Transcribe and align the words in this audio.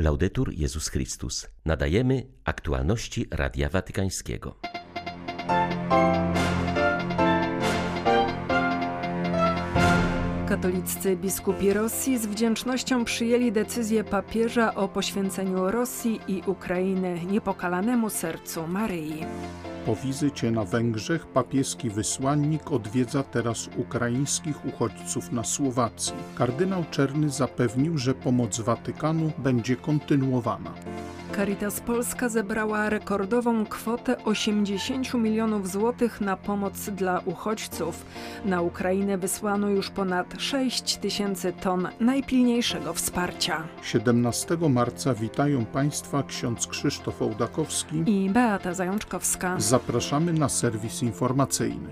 Laudetur 0.00 0.52
Jezus 0.52 0.88
Chrystus. 0.88 1.48
Nadajemy 1.64 2.26
aktualności 2.44 3.26
Radia 3.30 3.68
Watykańskiego. 3.68 4.56
Katoliccy 10.48 11.16
biskupi 11.16 11.72
Rosji 11.72 12.18
z 12.18 12.26
wdzięcznością 12.26 13.04
przyjęli 13.04 13.52
decyzję 13.52 14.04
papieża 14.04 14.74
o 14.74 14.88
poświęceniu 14.88 15.70
Rosji 15.70 16.20
i 16.28 16.42
Ukrainy 16.46 17.20
niepokalanemu 17.24 18.10
sercu 18.10 18.66
Maryi. 18.66 19.26
Po 19.86 19.96
wizycie 19.96 20.50
na 20.50 20.64
Węgrzech 20.64 21.26
papieski 21.26 21.90
wysłannik 21.90 22.72
odwiedza 22.72 23.22
teraz 23.22 23.68
ukraińskich 23.76 24.64
uchodźców 24.64 25.32
na 25.32 25.44
Słowacji. 25.44 26.14
Kardynał 26.34 26.84
Czerny 26.90 27.30
zapewnił, 27.30 27.98
że 27.98 28.14
pomoc 28.14 28.60
Watykanu 28.60 29.32
będzie 29.38 29.76
kontynuowana. 29.76 30.74
Caritas 31.40 31.80
Polska 31.80 32.28
zebrała 32.28 32.90
rekordową 32.90 33.66
kwotę 33.66 34.24
80 34.24 35.14
milionów 35.14 35.70
złotych 35.70 36.20
na 36.20 36.36
pomoc 36.36 36.90
dla 36.90 37.20
uchodźców. 37.24 38.04
Na 38.44 38.60
Ukrainę 38.60 39.18
wysłano 39.18 39.68
już 39.68 39.90
ponad 39.90 40.26
6 40.38 40.96
tysięcy 40.96 41.52
ton 41.52 41.88
najpilniejszego 42.00 42.94
wsparcia. 42.94 43.62
17 43.82 44.56
marca 44.70 45.14
witają 45.14 45.64
Państwa 45.64 46.22
ksiądz 46.22 46.66
Krzysztof 46.66 47.22
Ołdakowski 47.22 48.02
i 48.06 48.30
Beata 48.30 48.74
Zajączkowska. 48.74 49.54
Zapraszamy 49.58 50.32
na 50.32 50.48
serwis 50.48 51.02
informacyjny. 51.02 51.88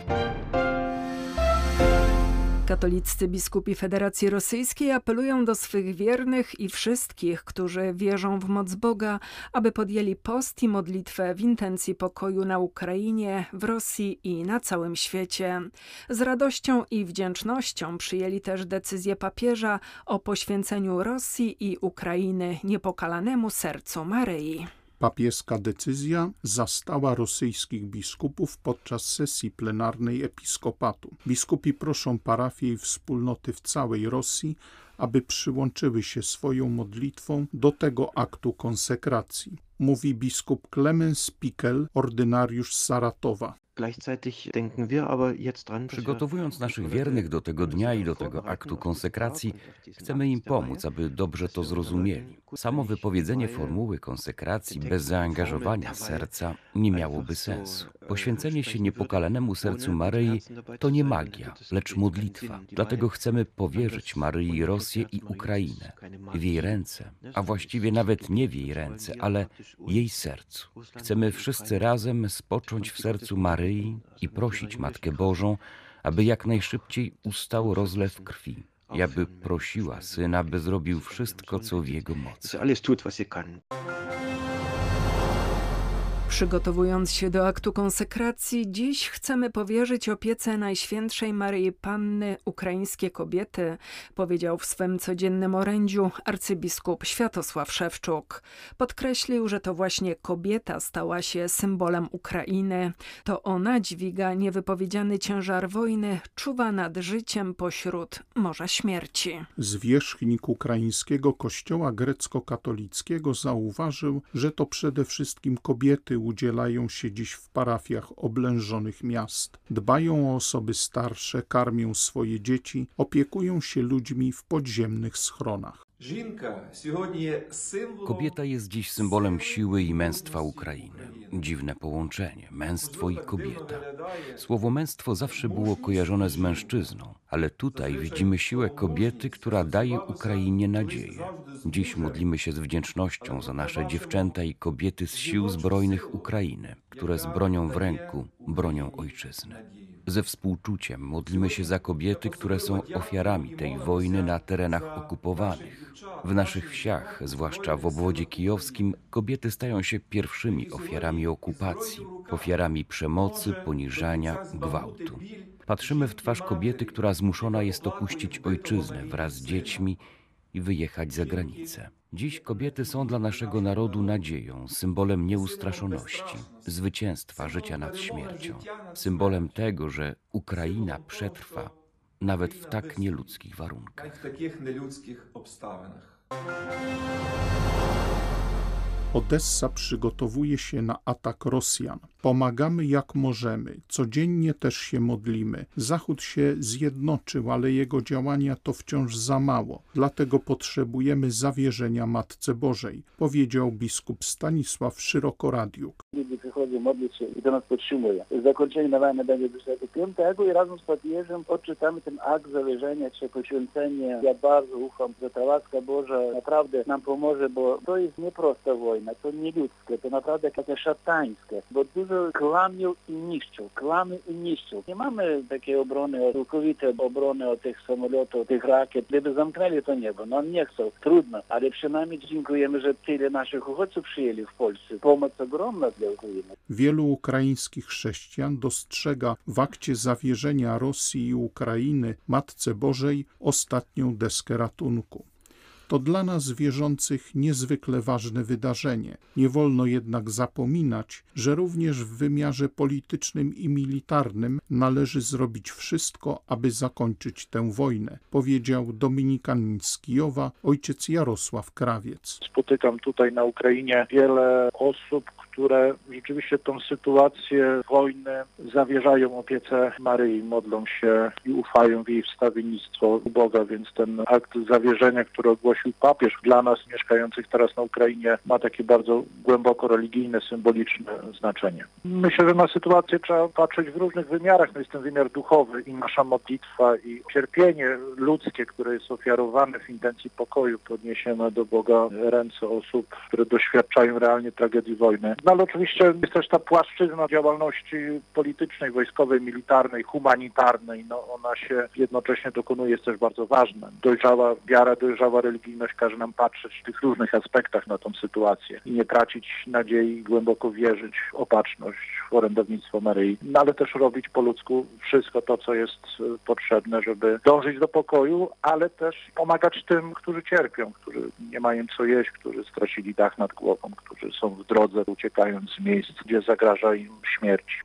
Katoliccy 2.68 3.28
biskupi 3.28 3.74
Federacji 3.74 4.30
Rosyjskiej 4.30 4.92
apelują 4.92 5.44
do 5.44 5.54
swych 5.54 5.94
wiernych 5.94 6.60
i 6.60 6.68
wszystkich, 6.68 7.44
którzy 7.44 7.92
wierzą 7.94 8.38
w 8.38 8.48
moc 8.48 8.74
Boga, 8.74 9.20
aby 9.52 9.72
podjęli 9.72 10.16
post 10.16 10.62
i 10.62 10.68
modlitwę 10.68 11.34
w 11.34 11.40
intencji 11.40 11.94
pokoju 11.94 12.44
na 12.44 12.58
Ukrainie, 12.58 13.44
w 13.52 13.64
Rosji 13.64 14.20
i 14.24 14.42
na 14.42 14.60
całym 14.60 14.96
świecie. 14.96 15.60
Z 16.08 16.20
radością 16.20 16.84
i 16.90 17.04
wdzięcznością 17.04 17.98
przyjęli 17.98 18.40
też 18.40 18.66
decyzję 18.66 19.16
papieża 19.16 19.80
o 20.06 20.18
poświęceniu 20.18 21.02
Rosji 21.02 21.56
i 21.60 21.78
Ukrainy 21.80 22.58
niepokalanemu 22.64 23.50
sercu 23.50 24.04
Maryi. 24.04 24.77
Papieska 24.98 25.58
decyzja 25.58 26.30
zastała 26.42 27.14
rosyjskich 27.14 27.86
biskupów 27.86 28.58
podczas 28.58 29.02
sesji 29.04 29.50
plenarnej 29.50 30.22
episkopatu. 30.22 31.16
Biskupi 31.26 31.74
proszą 31.74 32.18
parafie 32.18 32.72
i 32.72 32.78
wspólnoty 32.78 33.52
w 33.52 33.60
całej 33.60 34.10
Rosji, 34.10 34.56
aby 34.96 35.22
przyłączyły 35.22 36.02
się 36.02 36.22
swoją 36.22 36.68
modlitwą 36.68 37.46
do 37.52 37.72
tego 37.72 38.18
aktu 38.18 38.52
konsekracji. 38.52 39.58
Mówi 39.78 40.14
biskup 40.14 40.68
Klemens 40.70 41.30
Pikel, 41.30 41.88
ordynariusz 41.94 42.74
z 42.74 42.84
Saratowa. 42.84 43.54
Przygotowując 45.88 46.60
naszych 46.60 46.88
wiernych 46.88 47.28
do 47.28 47.40
tego 47.40 47.66
dnia 47.66 47.94
i 47.94 48.04
do 48.04 48.14
tego 48.14 48.46
aktu 48.46 48.76
konsekracji, 48.76 49.54
chcemy 49.96 50.28
im 50.28 50.40
pomóc, 50.40 50.84
aby 50.84 51.10
dobrze 51.10 51.48
to 51.48 51.64
zrozumieli. 51.64 52.36
Samo 52.56 52.84
wypowiedzenie 52.84 53.48
formuły 53.48 53.98
konsekracji 53.98 54.80
bez 54.80 55.02
zaangażowania 55.04 55.94
serca 55.94 56.54
nie 56.74 56.90
miałoby 56.90 57.34
sensu. 57.34 57.86
Poświęcenie 58.08 58.64
się 58.64 58.80
niepokalanemu 58.80 59.54
sercu 59.54 59.92
Maryi 59.92 60.40
to 60.78 60.90
nie 60.90 61.04
magia, 61.04 61.54
lecz 61.72 61.96
modlitwa. 61.96 62.60
Dlatego 62.72 63.08
chcemy 63.08 63.44
powierzyć 63.44 64.16
Maryi 64.16 64.66
Rosję 64.66 65.04
i 65.12 65.22
Ukrainę 65.22 65.92
w 66.34 66.42
jej 66.42 66.60
ręce, 66.60 67.10
a 67.34 67.42
właściwie 67.42 67.92
nawet 67.92 68.30
nie 68.30 68.48
w 68.48 68.54
jej 68.54 68.74
ręce, 68.74 69.14
ale 69.18 69.46
jej 69.88 70.08
sercu. 70.08 70.68
Chcemy 70.96 71.32
wszyscy 71.32 71.78
razem 71.78 72.30
spocząć 72.30 72.90
w 72.90 73.00
sercu 73.00 73.36
Maryi 73.36 73.67
i 74.22 74.28
prosić 74.28 74.76
Matkę 74.76 75.12
Bożą, 75.12 75.56
aby 76.02 76.24
jak 76.24 76.46
najszybciej 76.46 77.14
ustał 77.22 77.74
rozlew 77.74 78.22
krwi 78.24 78.62
i 78.94 79.02
aby 79.02 79.26
prosiła 79.26 80.02
Syna, 80.02 80.44
by 80.44 80.60
zrobił 80.60 81.00
wszystko, 81.00 81.60
co 81.60 81.80
w 81.80 81.88
Jego 81.88 82.14
mocy. 82.14 82.60
Przygotowując 86.38 87.12
się 87.12 87.30
do 87.30 87.46
aktu 87.46 87.72
konsekracji, 87.72 88.72
dziś 88.72 89.08
chcemy 89.08 89.50
powierzyć 89.50 90.08
opiece 90.08 90.58
Najświętszej 90.58 91.32
Maryi 91.32 91.72
Panny 91.72 92.36
ukraińskie 92.44 93.10
kobiety, 93.10 93.76
powiedział 94.14 94.58
w 94.58 94.64
swym 94.64 94.98
codziennym 94.98 95.54
orędziu 95.54 96.10
arcybiskup 96.24 97.04
Światosław 97.04 97.72
Szewczuk. 97.72 98.42
Podkreślił, 98.76 99.48
że 99.48 99.60
to 99.60 99.74
właśnie 99.74 100.14
kobieta 100.16 100.80
stała 100.80 101.22
się 101.22 101.48
symbolem 101.48 102.08
Ukrainy. 102.10 102.92
To 103.24 103.42
ona 103.42 103.80
dźwiga 103.80 104.34
niewypowiedziany 104.34 105.18
ciężar 105.18 105.68
wojny, 105.68 106.20
czuwa 106.34 106.72
nad 106.72 106.96
życiem 106.96 107.54
pośród 107.54 108.22
morza 108.34 108.68
śmierci. 108.68 109.44
Zwierzchnik 109.56 110.48
ukraińskiego 110.48 111.32
kościoła 111.32 111.92
grecko-katolickiego 111.92 113.34
zauważył, 113.34 114.22
że 114.34 114.52
to 114.52 114.66
przede 114.66 115.04
wszystkim 115.04 115.58
kobiety 115.62 116.18
udzielają 116.28 116.88
się 116.88 117.12
dziś 117.12 117.32
w 117.32 117.48
parafiach 117.48 118.12
oblężonych 118.16 119.04
miast. 119.04 119.58
Dbają 119.70 120.32
o 120.32 120.36
osoby 120.36 120.74
starsze, 120.74 121.42
karmią 121.42 121.94
swoje 121.94 122.40
dzieci, 122.40 122.88
opiekują 122.96 123.60
się 123.60 123.82
ludźmi 123.82 124.32
w 124.32 124.42
podziemnych 124.44 125.18
schronach. 125.18 125.87
Kobieta 128.06 128.44
jest 128.44 128.68
dziś 128.68 128.90
symbolem 128.90 129.40
siły 129.40 129.82
i 129.82 129.94
męstwa 129.94 130.40
Ukrainy. 130.40 131.08
Dziwne 131.32 131.74
połączenie 131.74 132.48
męstwo 132.50 133.10
i 133.10 133.16
kobieta. 133.16 133.74
Słowo 134.36 134.70
męstwo 134.70 135.14
zawsze 135.14 135.48
było 135.48 135.76
kojarzone 135.76 136.30
z 136.30 136.36
mężczyzną, 136.36 137.14
ale 137.28 137.50
tutaj 137.50 137.98
widzimy 137.98 138.38
siłę 138.38 138.70
kobiety, 138.70 139.30
która 139.30 139.64
daje 139.64 140.00
Ukrainie 140.00 140.68
nadzieję. 140.68 141.18
Dziś 141.66 141.96
modlimy 141.96 142.38
się 142.38 142.52
z 142.52 142.58
wdzięcznością 142.58 143.42
za 143.42 143.52
nasze 143.52 143.86
dziewczęta 143.86 144.42
i 144.42 144.54
kobiety 144.54 145.06
z 145.06 145.16
sił 145.16 145.48
zbrojnych 145.48 146.14
Ukrainy, 146.14 146.76
które 146.90 147.18
z 147.18 147.26
bronią 147.26 147.68
w 147.68 147.76
ręku 147.76 148.26
bronią 148.48 148.92
ojczyzny. 148.96 149.87
Ze 150.08 150.22
współczuciem 150.22 151.00
modlimy 151.00 151.50
się 151.50 151.64
za 151.64 151.78
kobiety, 151.78 152.30
które 152.30 152.60
są 152.60 152.82
ofiarami 152.94 153.50
tej 153.50 153.78
wojny 153.78 154.22
na 154.22 154.38
terenach 154.38 154.98
okupowanych. 154.98 155.94
W 156.24 156.34
naszych 156.34 156.70
wsiach, 156.70 157.22
zwłaszcza 157.24 157.76
w 157.76 157.86
obwodzie 157.86 158.26
kijowskim, 158.26 158.94
kobiety 159.10 159.50
stają 159.50 159.82
się 159.82 160.00
pierwszymi 160.00 160.70
ofiarami 160.70 161.26
okupacji, 161.26 162.06
ofiarami 162.30 162.84
przemocy, 162.84 163.52
poniżania, 163.64 164.38
gwałtu. 164.54 165.18
Patrzymy 165.66 166.08
w 166.08 166.14
twarz 166.14 166.42
kobiety, 166.42 166.86
która 166.86 167.14
zmuszona 167.14 167.62
jest 167.62 167.86
opuścić 167.86 168.38
ojczyznę 168.38 169.04
wraz 169.06 169.32
z 169.34 169.44
dziećmi 169.44 169.96
i 170.54 170.60
wyjechać 170.60 171.12
za 171.12 171.26
granicę. 171.26 171.90
Dziś 172.12 172.40
kobiety 172.40 172.84
są 172.84 173.06
dla 173.06 173.18
naszego 173.18 173.60
narodu 173.60 174.02
nadzieją, 174.02 174.68
symbolem 174.68 175.26
nieustraszoności, 175.26 176.38
zwycięstwa 176.60 177.48
życia 177.48 177.78
nad 177.78 177.96
śmiercią, 177.96 178.58
symbolem 178.94 179.48
tego, 179.48 179.90
że 179.90 180.14
Ukraina 180.32 180.98
przetrwa 181.06 181.70
nawet 182.20 182.54
w 182.54 182.66
tak 182.66 182.98
nieludzkich 182.98 183.56
warunkach. 183.56 184.22
Odessa 189.14 189.68
przygotowuje 189.68 190.58
się 190.58 190.82
na 190.82 190.98
atak 191.04 191.44
Rosjan. 191.44 191.98
Pomagamy 192.22 192.84
jak 192.86 193.14
możemy, 193.14 193.76
codziennie 193.88 194.54
też 194.54 194.76
się 194.76 195.00
modlimy. 195.00 195.64
Zachód 195.76 196.22
się 196.22 196.54
zjednoczył, 196.58 197.50
ale 197.52 197.72
jego 197.72 198.02
działania 198.02 198.56
to 198.62 198.72
wciąż 198.72 199.16
za 199.16 199.40
mało. 199.40 199.82
Dlatego 199.94 200.38
potrzebujemy 200.38 201.30
zawierzenia 201.30 202.06
Matce 202.06 202.54
Bożej, 202.54 203.02
powiedział 203.18 203.72
biskup 203.72 204.24
Stanisław 204.24 205.00
Szyrokoradiuk. 205.00 206.02
Ludzie 206.12 206.38
przychodzą 206.38 206.80
modlić 206.80 207.16
się 207.16 207.24
i 207.24 207.42
to 207.42 207.50
nas 207.50 207.64
podtrzymuje. 207.64 208.24
Zakończenie 208.42 208.88
nawalne 208.88 209.24
będzie 209.24 209.48
25 209.48 210.16
i 210.48 210.52
razem 210.52 210.78
z 210.78 210.82
papieżem 210.82 211.44
odczytamy 211.48 212.00
ten 212.00 212.18
akt 212.26 212.50
zawierzenia 212.50 213.10
czy 213.10 213.28
poświęcenie. 213.28 214.20
Ja 214.22 214.34
bardzo 214.34 214.76
ufam, 214.76 215.14
że 215.22 215.30
ta 215.30 215.40
łaska 215.40 215.80
Boża 215.80 216.20
naprawdę 216.34 216.84
nam 216.86 217.00
pomoże, 217.00 217.48
bo 217.48 217.78
to 217.86 217.96
jest 217.96 218.18
nieprosta 218.18 218.74
wojna, 218.74 218.97
to 219.22 219.30
nieludzkie, 219.30 219.98
to 219.98 220.10
naprawdę 220.10 220.50
takie 220.50 220.76
szatańskie, 220.76 221.62
bo 221.70 221.84
dużo 221.84 222.30
kłamią 222.34 222.94
i 223.08 223.12
niszczą, 223.12 223.68
klamy 223.74 224.18
i 224.28 224.34
niszczą. 224.34 224.82
Nie 224.88 224.94
mamy 224.94 225.42
takiej 225.48 225.76
obrony, 225.76 226.32
całkowitej 226.32 226.94
obrony 226.98 227.48
od 227.48 227.60
tych 227.60 227.82
samolotów, 227.86 228.48
tych 228.48 228.64
rakiet. 228.64 229.06
Gdyby 229.08 229.34
zamknęli 229.34 229.82
to 229.82 229.94
niebo, 229.94 230.26
no 230.26 230.42
nie 230.42 230.66
chcą, 230.66 230.90
trudno, 231.00 231.42
ale 231.48 231.70
przynajmniej 231.70 232.20
dziękujemy, 232.20 232.80
że 232.80 232.94
tyle 232.94 233.30
naszych 233.30 233.68
uchodźców 233.68 234.04
przyjęli 234.04 234.44
w 234.46 234.54
Polsce. 234.54 234.98
Pomoc 235.00 235.40
ogromna 235.40 235.90
dla 235.90 236.10
Ukrainy. 236.10 236.56
Wielu 236.70 237.06
ukraińskich 237.06 237.86
chrześcijan 237.86 238.58
dostrzega 238.58 239.36
w 239.46 239.58
akcie 239.58 239.96
zawierzenia 239.96 240.78
Rosji 240.78 241.28
i 241.28 241.34
Ukrainy 241.34 242.14
Matce 242.28 242.74
Bożej 242.74 243.24
ostatnią 243.40 244.16
deskę 244.16 244.56
ratunku. 244.56 245.24
To 245.88 245.98
dla 245.98 246.22
nas 246.22 246.52
wierzących 246.52 247.34
niezwykle 247.34 248.00
ważne 248.00 248.44
wydarzenie. 248.44 249.16
Nie 249.36 249.48
wolno 249.48 249.86
jednak 249.86 250.30
zapominać, 250.30 251.24
że 251.34 251.54
również 251.54 252.04
w 252.04 252.18
wymiarze 252.18 252.68
politycznym 252.68 253.54
i 253.56 253.68
militarnym 253.68 254.60
należy 254.70 255.20
zrobić 255.20 255.70
wszystko, 255.70 256.40
aby 256.46 256.70
zakończyć 256.70 257.46
tę 257.46 257.72
wojnę, 257.72 258.18
powiedział 258.30 258.92
Dominikanin 258.92 259.80
z 259.80 259.98
Kijowa, 259.98 260.50
ojciec 260.62 261.08
Jarosław 261.08 261.72
Krawiec. 261.72 262.40
Spotykam 262.50 262.98
tutaj 262.98 263.32
na 263.32 263.44
Ukrainie 263.44 264.06
wiele 264.10 264.68
osób, 264.72 265.24
które 265.58 265.94
rzeczywiście 266.10 266.58
tą 266.58 266.80
sytuację 266.80 267.80
wojny 267.90 268.42
zawierzają 268.74 269.38
opiece 269.38 269.92
Maryi, 269.98 270.42
modlą 270.42 270.84
się 270.86 271.30
i 271.44 271.52
ufają 271.52 272.04
w 272.04 272.08
jej 272.08 272.22
wstawiennictwo 272.22 273.20
Boga, 273.30 273.64
więc 273.64 273.92
ten 273.94 274.20
akt 274.26 274.50
zawierzenia, 274.70 275.24
który 275.24 275.50
ogłosił 275.50 275.77
papież 276.00 276.32
dla 276.42 276.62
nas 276.62 276.78
mieszkających 276.92 277.48
teraz 277.48 277.76
na 277.76 277.82
Ukrainie 277.82 278.38
ma 278.46 278.58
takie 278.58 278.84
bardzo 278.84 279.22
głęboko 279.44 279.88
religijne, 279.88 280.40
symboliczne 280.40 281.12
znaczenie. 281.38 281.84
Myślę, 282.04 282.48
że 282.48 282.54
na 282.54 282.68
sytuację 282.68 283.18
trzeba 283.18 283.48
patrzeć 283.48 283.90
w 283.90 283.96
różnych 283.96 284.28
wymiarach. 284.28 284.70
No 284.74 284.80
jest 284.80 284.92
ten 284.92 285.02
wymiar 285.02 285.30
duchowy 285.30 285.80
i 285.80 285.92
nasza 285.92 286.24
modlitwa 286.24 286.96
i 286.96 287.22
cierpienie 287.32 287.98
ludzkie, 288.16 288.66
które 288.66 288.94
jest 288.94 289.10
ofiarowane 289.10 289.78
w 289.78 289.90
intencji 289.90 290.30
pokoju, 290.30 290.78
podniesione 290.78 291.50
do 291.50 291.64
Boga 291.64 292.08
ręce 292.10 292.68
osób, 292.68 293.06
które 293.28 293.46
doświadczają 293.46 294.18
realnie 294.18 294.52
tragedii 294.52 294.96
wojny. 294.96 295.34
No 295.44 295.52
ale 295.52 295.62
oczywiście 295.62 296.04
jest 296.22 296.32
też 296.32 296.48
ta 296.48 296.58
płaszczyzna 296.58 297.26
działalności 297.28 297.96
politycznej, 298.34 298.90
wojskowej, 298.90 299.40
militarnej, 299.40 300.02
humanitarnej. 300.02 301.04
No 301.08 301.28
ona 301.34 301.56
się 301.56 301.88
jednocześnie 301.96 302.50
dokonuje, 302.50 302.90
jest 302.90 303.04
też 303.04 303.16
bardzo 303.16 303.46
ważna. 303.46 303.88
Dojrzała 304.02 304.54
wiara, 304.66 304.96
dojrzała 304.96 305.40
religijność 305.68 305.94
każe 305.94 306.16
nam 306.16 306.32
patrzeć 306.32 306.72
w 306.80 306.86
tych 306.86 307.02
różnych 307.02 307.34
aspektach 307.34 307.86
na 307.86 307.98
tą 307.98 308.12
sytuację 308.20 308.80
i 308.86 308.90
nie 308.90 309.04
tracić 309.04 309.46
nadziei, 309.66 310.22
głęboko 310.22 310.70
wierzyć 310.70 311.14
w 311.32 311.34
opatrzność, 311.34 311.98
w 312.30 312.34
orędownictwo 312.34 313.00
Maryi, 313.00 313.36
no 313.42 313.60
ale 313.60 313.74
też 313.74 313.94
robić 313.94 314.28
po 314.28 314.40
ludzku 314.40 314.86
wszystko 315.00 315.42
to, 315.42 315.58
co 315.58 315.74
jest 315.74 316.00
potrzebne, 316.46 317.02
żeby 317.02 317.40
dążyć 317.44 317.78
do 317.78 317.88
pokoju, 317.88 318.50
ale 318.62 318.90
też 318.90 319.16
pomagać 319.34 319.84
tym, 319.88 320.14
którzy 320.14 320.42
cierpią, 320.42 320.92
którzy 320.92 321.20
nie 321.52 321.60
mają 321.60 321.84
co 321.96 322.04
jeść, 322.04 322.30
którzy 322.30 322.64
stracili 322.64 323.14
dach 323.14 323.38
nad 323.38 323.52
głową, 323.52 323.90
którzy 323.96 324.32
są 324.40 324.48
w 324.50 324.66
drodze, 324.66 325.02
uciekają 325.06 325.60
z 325.76 325.84
miejsc, 325.84 326.12
gdzie 326.24 326.40
zagraża 326.40 326.94
im 326.94 327.12
śmierć. 327.38 327.82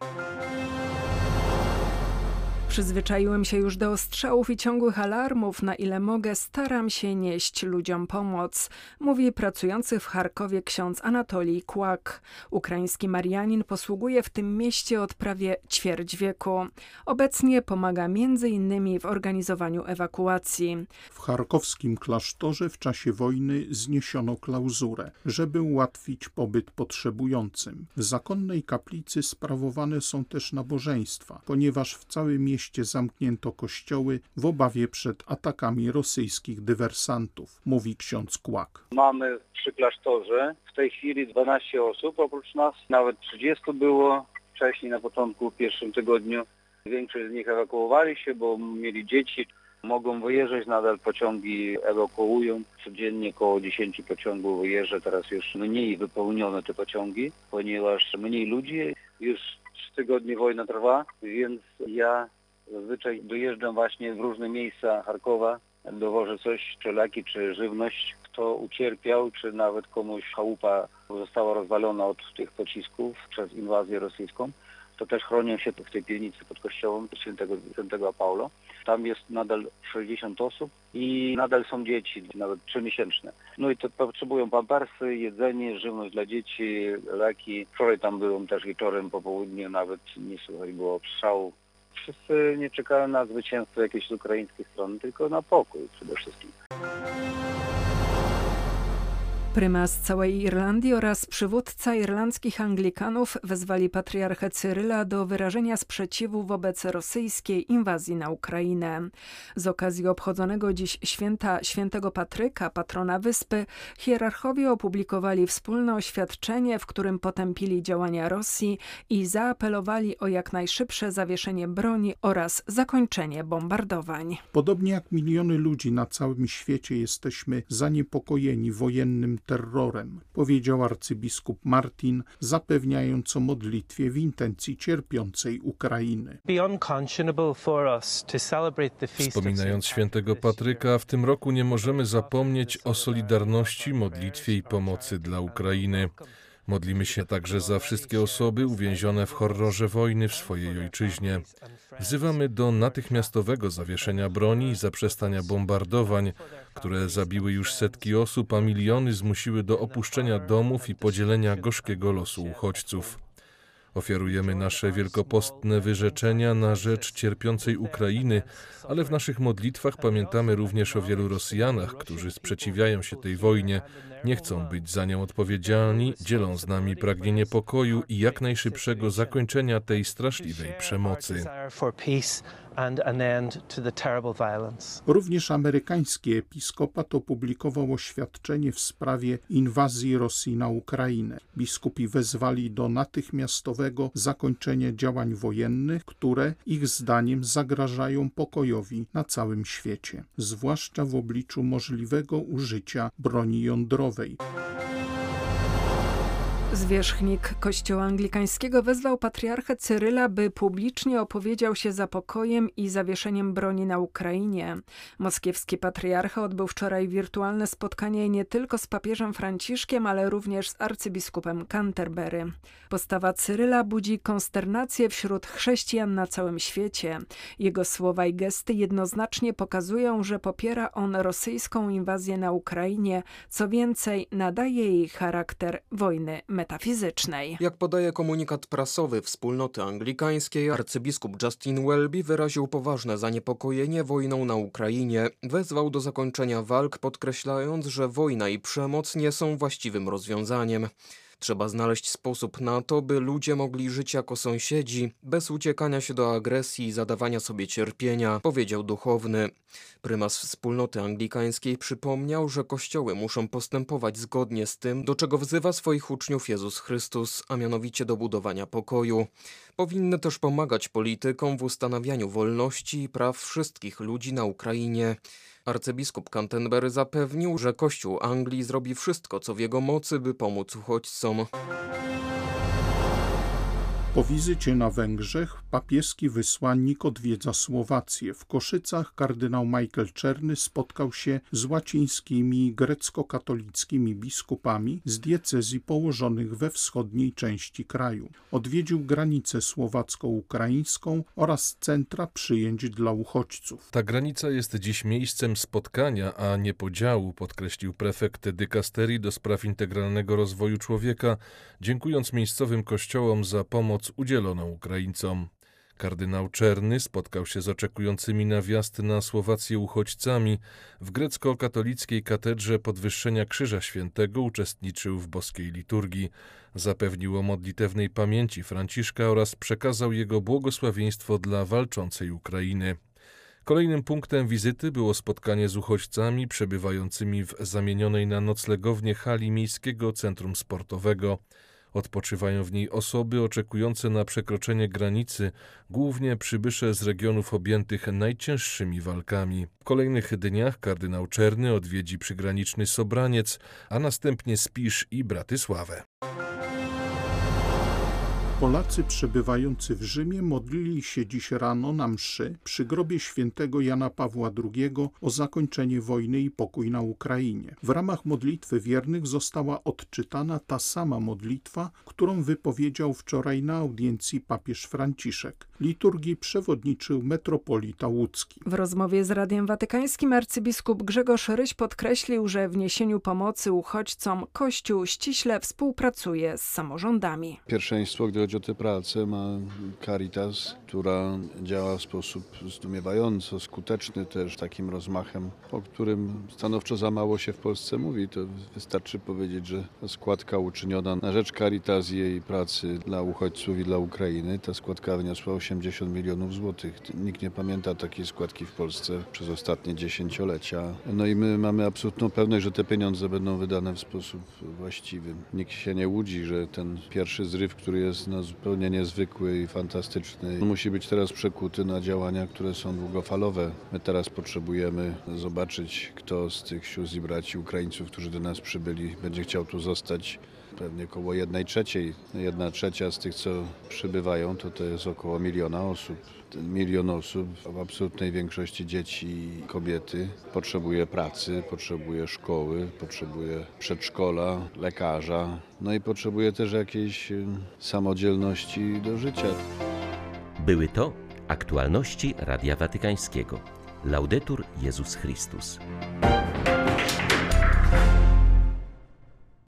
Przyzwyczaiłem 2.74 3.46
się 3.46 3.58
już 3.58 3.78
do 3.78 3.92
ostrzałów 3.92 4.50
i 4.50 4.58
ciągłych 4.58 5.00
alarmów. 5.00 5.64
Na 5.64 5.76
ile 5.76 6.00
mogę, 6.00 6.36
staram 6.36 6.90
się 6.90 7.16
nieść 7.16 7.64
ludziom 7.64 8.08
pomoc, 8.08 8.70
mówi 9.00 9.32
pracujący 9.32 10.00
w 10.00 10.06
Charkowie 10.06 10.62
ksiądz 10.62 11.02
Anatolij 11.04 11.62
Kłak. 11.62 12.22
Ukraiński 12.52 13.08
Marianin 13.10 13.64
posługuje 13.64 14.24
w 14.24 14.30
tym 14.30 14.58
mieście 14.58 15.02
od 15.02 15.14
prawie 15.14 15.56
ćwierć 15.70 16.16
wieku. 16.16 16.68
Obecnie 17.06 17.62
pomaga 17.62 18.08
innymi 18.50 19.00
w 19.00 19.06
organizowaniu 19.06 19.84
ewakuacji. 19.86 20.78
W 21.12 21.20
charkowskim 21.20 21.98
klasztorze 21.98 22.70
w 22.70 22.80
czasie 22.80 23.14
wojny 23.14 23.66
zniesiono 23.72 24.36
klauzurę, 24.36 25.12
żeby 25.26 25.62
ułatwić 25.62 26.30
pobyt 26.30 26.72
potrzebującym. 26.72 27.86
W 27.98 28.04
zakonnej 28.04 28.64
kaplicy 28.64 29.24
sprawowane 29.24 30.02
są 30.02 30.26
też 30.26 30.54
nabożeństwa, 30.54 31.42
ponieważ 31.46 31.96
w 31.96 32.06
całym 32.06 32.44
mieście 32.44 32.63
mieście 32.64 32.84
zamknięto 32.84 33.52
kościoły 33.52 34.20
w 34.38 34.46
obawie 34.46 34.88
przed 34.88 35.24
atakami 35.28 35.92
rosyjskich 35.92 36.62
dywersantów, 36.62 37.62
mówi 37.66 37.96
ksiądz 37.96 38.38
Kłak. 38.38 38.86
Mamy 38.92 39.38
przy 39.54 39.72
klasztorze 39.72 40.56
w 40.72 40.76
tej 40.76 40.90
chwili 40.90 41.28
12 41.28 41.84
osób, 41.84 42.20
oprócz 42.20 42.56
nas 42.56 42.76
nawet 42.90 43.20
30 43.20 43.64
było 43.74 44.26
wcześniej 44.56 44.92
na 44.92 45.00
początku, 45.00 45.50
w 45.50 45.58
pierwszym 45.58 45.92
tygodniu. 45.92 46.44
Większość 46.86 47.30
z 47.30 47.34
nich 47.34 47.48
ewakuowali 47.48 48.16
się, 48.16 48.36
bo 48.36 48.58
mieli 48.58 49.06
dzieci. 49.06 49.48
Mogą 49.84 50.22
wyjeżdżać, 50.22 50.68
nadal 50.68 51.00
pociągi 51.00 51.78
ewakuują. 51.84 52.62
Codziennie 52.84 53.30
około 53.30 53.62
10 53.62 54.02
pociągów 54.08 54.62
wyjeżdża, 54.62 55.00
teraz 55.00 55.32
już 55.32 55.56
mniej 55.56 55.98
wypełnione 55.98 56.64
te 56.64 56.74
pociągi, 56.74 57.32
ponieważ 57.52 58.14
mniej 58.18 58.46
ludzi. 58.46 58.96
Już 59.20 59.40
trzy 59.74 59.96
tygodnie 59.96 60.36
wojna 60.38 60.66
trwa, 60.66 61.06
więc 61.24 61.62
ja 61.88 62.30
Zazwyczaj 62.72 63.22
dojeżdżam 63.24 63.76
właśnie 63.76 64.14
w 64.14 64.20
różne 64.20 64.50
miejsca 64.50 65.02
Charkowa, 65.02 65.60
dowożę 65.92 66.38
coś, 66.38 66.78
czy 66.80 66.92
leki, 66.92 67.24
czy 67.24 67.56
żywność. 67.56 68.16
Kto 68.24 68.56
ucierpiał, 68.56 69.32
czy 69.32 69.52
nawet 69.52 69.88
komuś 69.88 70.24
chałupa 70.36 70.88
została 71.10 71.54
rozwalona 71.54 72.06
od 72.06 72.18
tych 72.38 72.52
pocisków 72.52 73.18
przez 73.30 73.54
inwazję 73.54 74.00
rosyjską, 74.00 74.52
to 74.98 75.06
też 75.06 75.24
chronią 75.24 75.58
się 75.58 75.72
w 75.72 75.92
tej 75.92 76.04
piwnicy 76.04 76.46
pod 76.46 76.60
kościołem 76.60 77.08
świętego, 77.16 77.56
świętego 77.72 78.14
Paulo. 78.14 78.50
Tam 78.86 79.06
jest 79.06 79.30
nadal 79.30 79.66
60 79.92 80.42
osób 80.42 80.72
i 80.94 81.36
nadal 81.38 81.66
są 81.66 81.86
dzieci, 81.86 82.24
nawet 82.36 82.66
trzymiesięczne. 82.66 83.32
No 83.58 83.72
i 83.72 83.78
to 83.78 83.90
potrzebują 83.90 84.50
pampersy, 84.50 85.16
jedzenie, 85.16 85.80
żywność 85.80 86.14
dla 86.14 86.26
dzieci, 86.26 86.86
leki. 87.14 87.66
Wczoraj 87.66 88.00
tam 88.00 88.20
byłem 88.20 88.48
też 88.48 88.66
wieczorem, 88.66 89.10
po 89.10 89.22
południu, 89.22 89.70
nawet 89.70 90.00
nie 90.18 90.38
słychać 90.38 90.72
było 90.72 91.00
strzału 91.16 91.54
wszyscy 91.94 92.56
nie 92.58 92.70
czekają 92.70 93.08
na 93.08 93.26
zwycięstwo 93.26 93.82
jakiejś 93.82 94.12
ukraińskiej 94.12 94.66
strony, 94.74 95.00
tylko 95.00 95.30
na 95.30 95.42
pokój 95.42 95.88
przede 95.96 96.16
wszystkim. 96.16 96.52
Prymas 99.54 100.00
całej 100.00 100.42
Irlandii 100.42 100.94
oraz 100.94 101.26
przywódca 101.26 101.96
irlandzkich 101.96 102.62
Anglikanów 102.62 103.38
wezwali 103.44 103.90
patriarchę 103.90 104.50
Cyryla 104.50 105.06
do 105.06 105.26
wyrażenia 105.26 105.78
sprzeciwu 105.78 106.44
wobec 106.44 106.86
rosyjskiej 106.86 107.72
inwazji 107.72 108.16
na 108.16 108.30
Ukrainę. 108.30 109.10
Z 109.56 109.68
okazji 109.68 110.08
obchodzonego 110.08 110.74
dziś 110.74 111.00
święta 111.04 111.64
świętego 111.64 112.12
Patryka, 112.12 112.70
patrona 112.70 113.20
wyspy, 113.20 113.66
hierarchowie 113.98 114.72
opublikowali 114.72 115.48
wspólne 115.48 115.96
oświadczenie, 115.96 116.80
w 116.80 116.86
którym 116.86 117.20
potępili 117.20 117.84
działania 117.84 118.30
Rosji 118.30 118.78
i 119.10 119.26
zaapelowali 119.26 120.18
o 120.20 120.28
jak 120.28 120.54
najszybsze 120.54 121.12
zawieszenie 121.12 121.68
broni 121.68 122.14
oraz 122.22 122.64
zakończenie 122.68 123.44
bombardowań. 123.44 124.38
Podobnie 124.52 124.92
jak 124.92 125.12
miliony 125.12 125.58
ludzi 125.58 125.92
na 125.92 126.06
całym 126.06 126.48
świecie 126.48 126.98
jesteśmy 126.98 127.64
zaniepokojeni 127.68 128.72
wojennym 128.72 129.40
terrorem, 129.46 130.22
powiedział 130.34 130.84
arcybiskup 130.84 131.60
Martin, 131.66 132.24
zapewniając 132.40 133.36
o 133.36 133.40
modlitwie 133.40 134.10
w 134.10 134.18
intencji 134.18 134.78
cierpiącej 134.78 135.60
Ukrainy. 135.60 136.38
Wspominając 139.30 139.86
świętego 139.86 140.36
Patryka, 140.36 140.98
w 140.98 141.06
tym 141.06 141.26
roku 141.26 141.52
nie 141.52 141.64
możemy 141.64 142.06
zapomnieć 142.06 142.78
o 142.84 142.94
solidarności, 142.94 143.94
modlitwie 143.94 144.58
i 144.58 144.64
pomocy 144.64 145.20
dla 145.20 145.40
Ukrainy. 145.40 146.10
Modlimy 146.68 147.06
się 147.06 147.26
także 147.26 147.62
za 147.62 147.80
wszystkie 147.80 148.22
osoby 148.22 148.68
uwięzione 148.68 149.26
w 149.26 149.32
horrorze 149.32 149.88
wojny 149.88 150.28
w 150.28 150.36
swojej 150.36 150.80
ojczyźnie. 150.80 151.42
Wzywamy 152.00 152.50
do 152.50 152.72
natychmiastowego 152.72 153.72
zawieszenia 153.72 154.30
broni 154.30 154.70
i 154.70 154.76
zaprzestania 154.76 155.44
bombardowań, 155.44 156.34
które 156.74 157.10
zabiły 157.10 157.52
już 157.52 157.74
setki 157.74 158.16
osób, 158.16 158.54
a 158.54 158.62
miliony 158.62 159.14
zmusiły 159.14 159.64
do 159.64 159.80
opuszczenia 159.80 160.40
domów 160.40 160.90
i 160.90 160.96
podzielenia 160.96 161.56
gorzkiego 161.56 162.12
losu 162.12 162.44
uchodźców. 162.44 163.20
Ofiarujemy 163.94 164.56
nasze 164.56 164.92
wielkopostne 164.92 165.82
wyrzeczenia 165.82 166.54
na 166.54 166.76
rzecz 166.76 167.12
cierpiącej 167.12 167.78
Ukrainy, 167.78 168.42
ale 168.88 169.04
w 169.04 169.12
naszych 169.12 169.40
modlitwach 169.40 169.98
pamiętamy 169.98 170.56
również 170.56 170.96
o 170.96 171.02
wielu 171.02 171.28
Rosjanach, 171.28 171.98
którzy 171.98 172.32
sprzeciwiają 172.32 173.02
się 173.02 173.16
tej 173.16 173.38
wojnie, 173.38 173.82
nie 174.26 174.36
chcą 174.36 174.66
być 174.66 174.90
za 174.92 175.06
nią 175.06 175.22
odpowiedzialni, 175.22 176.14
dzielą 176.22 176.58
z 176.58 176.68
nami 176.68 176.96
pragnienie 176.96 177.46
pokoju 177.46 178.04
i 178.10 178.20
jak 178.20 178.42
najszybszego 178.42 179.12
zakończenia 179.12 179.80
tej 179.80 180.06
straszliwej 180.06 180.74
przemocy. 180.80 181.46
Również 185.08 185.52
amerykański 185.52 186.34
episkopat 186.34 187.16
opublikował 187.16 187.94
oświadczenie 187.94 188.72
w 188.72 188.80
sprawie 188.80 189.38
inwazji 189.50 190.18
Rosji 190.18 190.58
na 190.58 190.68
Ukrainę. 190.68 191.38
Biskupi 191.58 192.08
wezwali 192.08 192.72
do 192.72 192.90
natychmiastowego 192.90 194.12
zakończenia 194.14 194.92
działań 194.92 195.34
wojennych, 195.34 196.06
które 196.06 196.54
ich 196.66 196.88
zdaniem 196.88 197.44
zagrażają 197.44 198.30
pokojowi 198.30 199.06
na 199.14 199.24
całym 199.24 199.66
świecie, 199.66 200.24
zwłaszcza 200.38 201.06
w 201.06 201.16
obliczu 201.16 201.64
możliwego 201.64 202.38
użycia 202.38 203.12
broni 203.20 203.62
jądrowej. 203.62 204.38
Zwierzchnik 206.74 207.56
Kościoła 207.60 208.04
Anglikańskiego 208.04 208.84
wezwał 208.84 209.18
patriarchę 209.18 209.76
Cyryla, 209.76 210.30
by 210.30 210.52
publicznie 210.52 211.22
opowiedział 211.22 211.76
się 211.76 211.92
za 211.92 212.08
pokojem 212.08 212.70
i 212.78 212.90
zawieszeniem 212.90 213.54
broni 213.54 213.86
na 213.86 214.00
Ukrainie. 214.00 214.78
Moskiewski 215.20 215.78
patriarcha 215.78 216.44
odbył 216.44 216.68
wczoraj 216.68 217.08
wirtualne 217.08 217.68
spotkanie 217.68 218.30
nie 218.30 218.46
tylko 218.46 218.78
z 218.78 218.88
papieżem 218.88 219.34
Franciszkiem, 219.34 220.08
ale 220.08 220.30
również 220.30 220.70
z 220.70 220.76
arcybiskupem 220.80 221.66
Canterbury. 221.66 222.52
Postawa 222.90 223.34
Cyryla 223.34 223.84
budzi 223.84 224.20
konsternację 224.20 225.10
wśród 225.10 225.46
chrześcijan 225.46 226.16
na 226.16 226.28
całym 226.28 226.60
świecie. 226.60 227.20
Jego 227.60 227.86
słowa 227.86 228.26
i 228.26 228.34
gesty 228.34 228.74
jednoznacznie 228.74 229.54
pokazują, 229.54 230.24
że 230.24 230.40
popiera 230.40 230.92
on 230.92 231.16
rosyjską 231.16 231.90
inwazję 231.90 232.38
na 232.38 232.52
Ukrainie, 232.52 233.24
co 233.50 233.70
więcej, 233.70 234.28
nadaje 234.32 234.98
jej 234.98 235.10
charakter 235.10 235.82
wojny 235.92 236.42
metafizycznej. 236.64 237.58
Jak 237.60 237.78
podaje 237.78 238.12
komunikat 238.12 238.68
prasowy 238.68 239.22
wspólnoty 239.22 239.84
anglikańskiej, 239.84 240.72
arcybiskup 240.72 241.44
Justin 241.44 241.88
Welby 241.88 242.24
wyraził 242.24 242.68
poważne 242.68 243.18
zaniepokojenie 243.18 244.04
wojną 244.04 244.46
na 244.46 244.56
Ukrainie. 244.56 245.30
Wezwał 245.44 245.90
do 245.90 246.00
zakończenia 246.00 246.62
walk, 246.62 246.98
podkreślając, 246.98 247.86
że 247.86 248.08
wojna 248.08 248.50
i 248.50 248.60
przemoc 248.60 249.16
nie 249.16 249.32
są 249.32 249.58
właściwym 249.58 250.10
rozwiązaniem. 250.10 250.90
Trzeba 251.44 251.70
znaleźć 251.70 252.10
sposób 252.10 252.62
na 252.62 252.82
to, 252.82 253.02
by 253.02 253.20
ludzie 253.20 253.56
mogli 253.56 253.90
żyć 253.90 254.14
jako 254.14 254.36
sąsiedzi, 254.36 255.12
bez 255.24 255.52
uciekania 255.52 256.02
się 256.02 256.14
do 256.14 256.34
agresji 256.36 256.86
i 256.86 256.92
zadawania 256.92 257.40
sobie 257.40 257.68
cierpienia, 257.68 258.40
powiedział 258.40 258.84
duchowny. 258.84 259.50
Prymas 260.02 260.38
wspólnoty 260.38 261.02
anglikańskiej 261.02 261.78
przypomniał, 261.78 262.50
że 262.50 262.64
kościoły 262.64 263.16
muszą 263.16 263.48
postępować 263.48 264.18
zgodnie 264.18 264.68
z 264.68 264.78
tym, 264.78 265.04
do 265.04 265.16
czego 265.16 265.38
wzywa 265.38 265.74
swoich 265.74 266.12
uczniów 266.12 266.50
Jezus 266.50 266.80
Chrystus, 266.80 267.44
a 267.48 267.58
mianowicie 267.58 268.06
do 268.06 268.18
budowania 268.18 268.66
pokoju. 268.66 269.28
Powinny 269.76 270.20
też 270.20 270.40
pomagać 270.40 270.90
politykom 270.90 271.58
w 271.58 271.64
ustanawianiu 271.64 272.30
wolności 272.30 273.04
i 273.04 273.10
praw 273.10 273.38
wszystkich 273.38 274.00
ludzi 274.00 274.34
na 274.34 274.44
Ukrainie. 274.44 275.16
Arcybiskup 275.66 276.30
Canterbury 276.30 276.90
zapewnił, 276.90 277.58
że 277.58 277.74
Kościół 277.74 278.20
Anglii 278.22 278.64
zrobi 278.64 278.96
wszystko, 278.96 279.40
co 279.40 279.56
w 279.56 279.60
jego 279.60 279.82
mocy, 279.82 280.20
by 280.20 280.34
pomóc 280.34 280.76
uchodźcom. 280.76 281.46
Po 284.16 284.24
wizycie 284.24 284.76
na 284.76 284.90
Węgrzech 284.90 285.56
papieski 285.72 286.30
wysłannik 286.30 287.06
odwiedza 287.06 287.54
Słowację. 287.54 288.34
W 288.34 288.46
Koszycach 288.46 289.16
kardynał 289.16 289.66
Michael 289.66 290.14
Czerny 290.14 290.56
spotkał 290.56 291.14
się 291.14 291.40
z 291.52 291.66
łacińskimi 291.66 292.74
grecko-katolickimi 292.74 294.16
biskupami 294.16 295.02
z 295.06 295.20
diecezji 295.20 295.80
położonych 295.80 296.58
we 296.58 296.70
wschodniej 296.70 297.34
części 297.34 297.86
kraju. 297.86 298.30
Odwiedził 298.52 299.00
granicę 299.00 299.62
słowacko-ukraińską 299.62 301.24
oraz 301.36 301.78
centra 301.80 302.28
przyjęć 302.28 302.90
dla 302.90 303.12
uchodźców. 303.12 303.90
Ta 303.92 304.04
granica 304.04 304.50
jest 304.50 304.76
dziś 304.76 305.06
miejscem 305.06 305.58
spotkania, 305.58 306.36
a 306.36 306.58
nie 306.58 306.74
podziału, 306.74 307.34
podkreślił 307.34 307.94
prefekt 307.94 308.50
dykasterii 308.50 309.20
do 309.20 309.32
spraw 309.32 309.66
integralnego 309.66 310.36
rozwoju 310.36 310.78
człowieka, 310.78 311.38
dziękując 311.82 312.34
miejscowym 312.34 312.84
kościołom 312.84 313.46
za 313.46 313.64
pomoc 313.64 314.03
udzieloną 314.16 314.70
Ukraińcom. 314.70 315.48
Kardynał 315.98 316.50
Czerny 316.50 317.00
spotkał 317.00 317.46
się 317.46 317.62
z 317.62 317.70
oczekującymi 317.70 318.46
na 318.46 318.62
wjazd 318.62 319.00
na 319.00 319.22
Słowację 319.22 319.80
uchodźcami. 319.80 320.60
W 321.02 321.12
grecko-katolickiej 321.12 322.24
katedrze 322.24 322.80
Podwyższenia 322.80 323.46
Krzyża 323.46 323.82
Świętego 323.82 324.42
uczestniczył 324.42 325.20
w 325.20 325.28
boskiej 325.28 325.72
liturgii. 325.72 326.30
Zapewnił 326.76 327.38
o 327.38 327.42
modlitewnej 327.42 328.10
pamięci 328.10 328.64
Franciszka 328.64 329.30
oraz 329.30 329.56
przekazał 329.56 330.14
jego 330.14 330.42
błogosławieństwo 330.42 331.40
dla 331.40 331.66
walczącej 331.66 332.32
Ukrainy. 332.32 332.96
Kolejnym 333.64 334.04
punktem 334.04 334.48
wizyty 334.48 334.92
było 334.92 335.14
spotkanie 335.14 335.70
z 335.70 335.78
uchodźcami 335.78 336.48
przebywającymi 336.48 337.46
w 337.46 337.56
zamienionej 337.60 338.28
na 338.28 338.42
noclegownię 338.42 339.16
hali 339.16 339.52
Miejskiego 339.52 340.14
Centrum 340.14 340.56
Sportowego. 340.56 341.38
Odpoczywają 341.94 342.64
w 342.64 342.72
niej 342.72 342.90
osoby 342.90 343.42
oczekujące 343.42 344.10
na 344.10 344.26
przekroczenie 344.26 344.90
granicy, 344.90 345.52
głównie 345.90 346.38
przybysze 346.38 346.94
z 346.94 347.04
regionów 347.04 347.54
objętych 347.54 348.08
najcięższymi 348.08 349.02
walkami. 349.02 349.68
W 349.80 349.84
kolejnych 349.84 350.38
dniach 350.38 350.80
kardynał 350.80 351.28
Czerny 351.28 351.74
odwiedzi 351.74 352.18
przygraniczny 352.18 352.86
Sobraniec, 352.86 353.60
a 353.90 354.00
następnie 354.00 354.58
Spisz 354.58 355.08
i 355.12 355.24
Bratysławę. 355.24 356.04
Polacy 358.64 359.04
przebywający 359.04 359.96
w 359.96 360.04
Rzymie 360.04 360.42
modlili 360.42 361.02
się 361.02 361.26
dziś 361.26 361.52
rano 361.52 361.94
na 361.94 362.08
mszy 362.08 362.58
przy 362.64 362.86
grobie 362.86 363.20
świętego 363.20 363.82
Jana 363.82 364.10
Pawła 364.10 364.52
II 364.64 364.92
o 365.22 365.30
zakończenie 365.30 366.02
wojny 366.02 366.40
i 366.40 366.52
pokój 366.52 366.92
na 366.92 367.02
Ukrainie. 367.02 367.76
W 367.84 367.90
ramach 367.90 368.26
modlitwy 368.26 368.80
wiernych 368.80 369.28
została 369.28 369.84
odczytana 369.84 370.60
ta 370.60 370.80
sama 370.80 371.20
modlitwa, 371.20 371.92
którą 372.06 372.44
wypowiedział 372.44 373.14
wczoraj 373.14 373.64
na 373.64 373.78
audiencji 373.78 374.42
papież 374.42 374.84
Franciszek. 374.84 375.68
Liturgii 375.80 376.38
przewodniczył 376.38 377.24
metropolita 377.24 378.08
łódzki. 378.08 378.62
W 378.66 378.74
rozmowie 378.74 379.24
z 379.26 379.32
Radiem 379.32 379.66
Watykańskim 379.66 380.34
arcybiskup 380.34 381.04
Grzegorz 381.04 381.50
Ryś 381.50 381.74
podkreślił, 381.74 382.48
że 382.48 382.70
w 382.70 382.78
niesieniu 382.78 383.20
pomocy 383.20 383.72
uchodźcom 383.72 384.46
Kościół 384.54 385.06
ściśle 385.06 385.60
współpracuje 385.60 386.58
z 386.58 386.62
samorządami. 386.62 387.60
Pierwszeństwo, 387.68 388.28
gdy 388.28 388.40
chodzi 388.40 388.58
o 388.58 388.60
tę 388.60 388.76
pracę, 388.76 389.26
ma 389.26 389.60
Caritas, 390.06 390.76
która 390.88 391.38
działa 391.62 391.98
w 391.98 392.02
sposób 392.02 392.44
zdumiewająco 392.68 393.60
skuteczny 393.60 394.26
też, 394.26 394.58
takim 394.58 394.90
rozmachem, 394.90 395.52
o 395.72 395.82
którym 395.82 396.34
stanowczo 396.50 396.98
za 396.98 397.12
mało 397.12 397.38
się 397.38 397.54
w 397.54 397.58
Polsce 397.58 397.98
mówi. 397.98 398.30
To 398.30 398.40
wystarczy 398.74 399.20
powiedzieć, 399.20 399.68
że 399.68 399.84
składka 400.08 400.58
uczyniona 400.58 401.16
na 401.16 401.32
rzecz 401.32 401.52
Caritas 401.52 402.12
i 402.12 402.18
jej 402.18 402.42
pracy 402.42 403.00
dla 403.06 403.22
uchodźców 403.22 403.80
i 403.80 403.84
dla 403.84 403.98
Ukrainy, 403.98 404.60
ta 404.60 404.74
składka 404.74 405.18
wyniosła 405.18 405.54
80 405.74 406.14
milionów 406.14 406.54
złotych. 406.54 407.00
Nikt 407.14 407.42
nie 407.42 407.52
pamięta 407.52 407.96
takiej 407.96 408.26
składki 408.26 408.66
w 408.66 408.72
Polsce 408.72 409.24
przez 409.32 409.50
ostatnie 409.50 409.96
dziesięciolecia. 409.96 410.94
No 411.06 411.26
i 411.26 411.36
my 411.36 411.58
mamy 411.58 411.86
absolutną 411.86 412.30
pewność, 412.30 412.64
że 412.64 412.72
te 412.72 412.84
pieniądze 412.84 413.30
będą 413.30 413.58
wydane 413.58 413.94
w 413.94 414.00
sposób 414.00 414.42
właściwy. 414.62 415.36
Nikt 415.54 415.72
się 415.72 415.96
nie 415.96 416.08
łudzi, 416.08 416.44
że 416.44 416.68
ten 416.68 416.98
pierwszy 417.10 417.46
zryw, 417.46 417.76
który 417.76 418.00
jest 418.00 418.28
no, 418.28 418.44
zupełnie 418.44 418.90
niezwykły 418.90 419.60
i 419.60 419.68
fantastyczny, 419.68 420.60
musi 420.60 420.92
być 420.92 421.08
teraz 421.08 421.34
przekuty 421.34 421.86
na 421.86 422.02
działania, 422.02 422.48
które 422.48 422.74
są 422.74 422.96
długofalowe. 422.96 423.72
My 423.92 424.00
teraz 424.00 424.30
potrzebujemy 424.30 425.16
zobaczyć, 425.36 426.12
kto 426.16 426.50
z 426.50 426.64
tych 426.64 426.86
sióstr 426.86 427.18
i 427.18 427.22
braci 427.22 427.58
Ukraińców, 427.58 428.08
którzy 428.08 428.30
do 428.30 428.40
nas 428.40 428.62
przybyli, 428.62 429.16
będzie 429.22 429.44
chciał 429.44 429.66
tu 429.66 429.80
zostać 429.80 430.40
pewnie 430.74 431.04
około 431.04 431.34
jednej 431.34 431.66
trzeciej. 431.66 432.14
Jedna 432.34 432.72
trzecia 432.72 433.12
z 433.12 433.20
tych, 433.20 433.36
co 433.36 433.50
przybywają, 433.90 434.58
to 434.58 434.72
to 434.72 434.84
jest 434.84 435.08
około 435.08 435.40
miliona 435.40 435.84
osób. 435.84 436.18
Ten 436.50 436.74
milion 436.74 437.10
osób, 437.10 437.48
w 437.74 437.80
absolutnej 437.80 438.32
większości 438.32 438.86
dzieci 438.86 439.28
i 439.28 439.64
kobiety, 439.68 440.28
potrzebuje 440.54 441.08
pracy, 441.08 441.64
potrzebuje 441.70 442.28
szkoły, 442.28 442.88
potrzebuje 443.00 443.66
przedszkola, 443.80 444.62
lekarza, 444.78 445.58
no 445.82 445.94
i 445.94 446.00
potrzebuje 446.00 446.52
też 446.52 446.74
jakiejś 446.74 447.32
y, 447.32 447.46
samodzielności 447.80 449.02
do 449.02 449.18
życia. 449.18 449.48
Były 450.66 450.88
to 450.88 451.14
aktualności 451.48 452.36
Radia 452.38 452.76
Watykańskiego. 452.76 453.60
Laudetur 454.06 454.64
Jezus 454.82 455.16
Chrystus. 455.16 455.80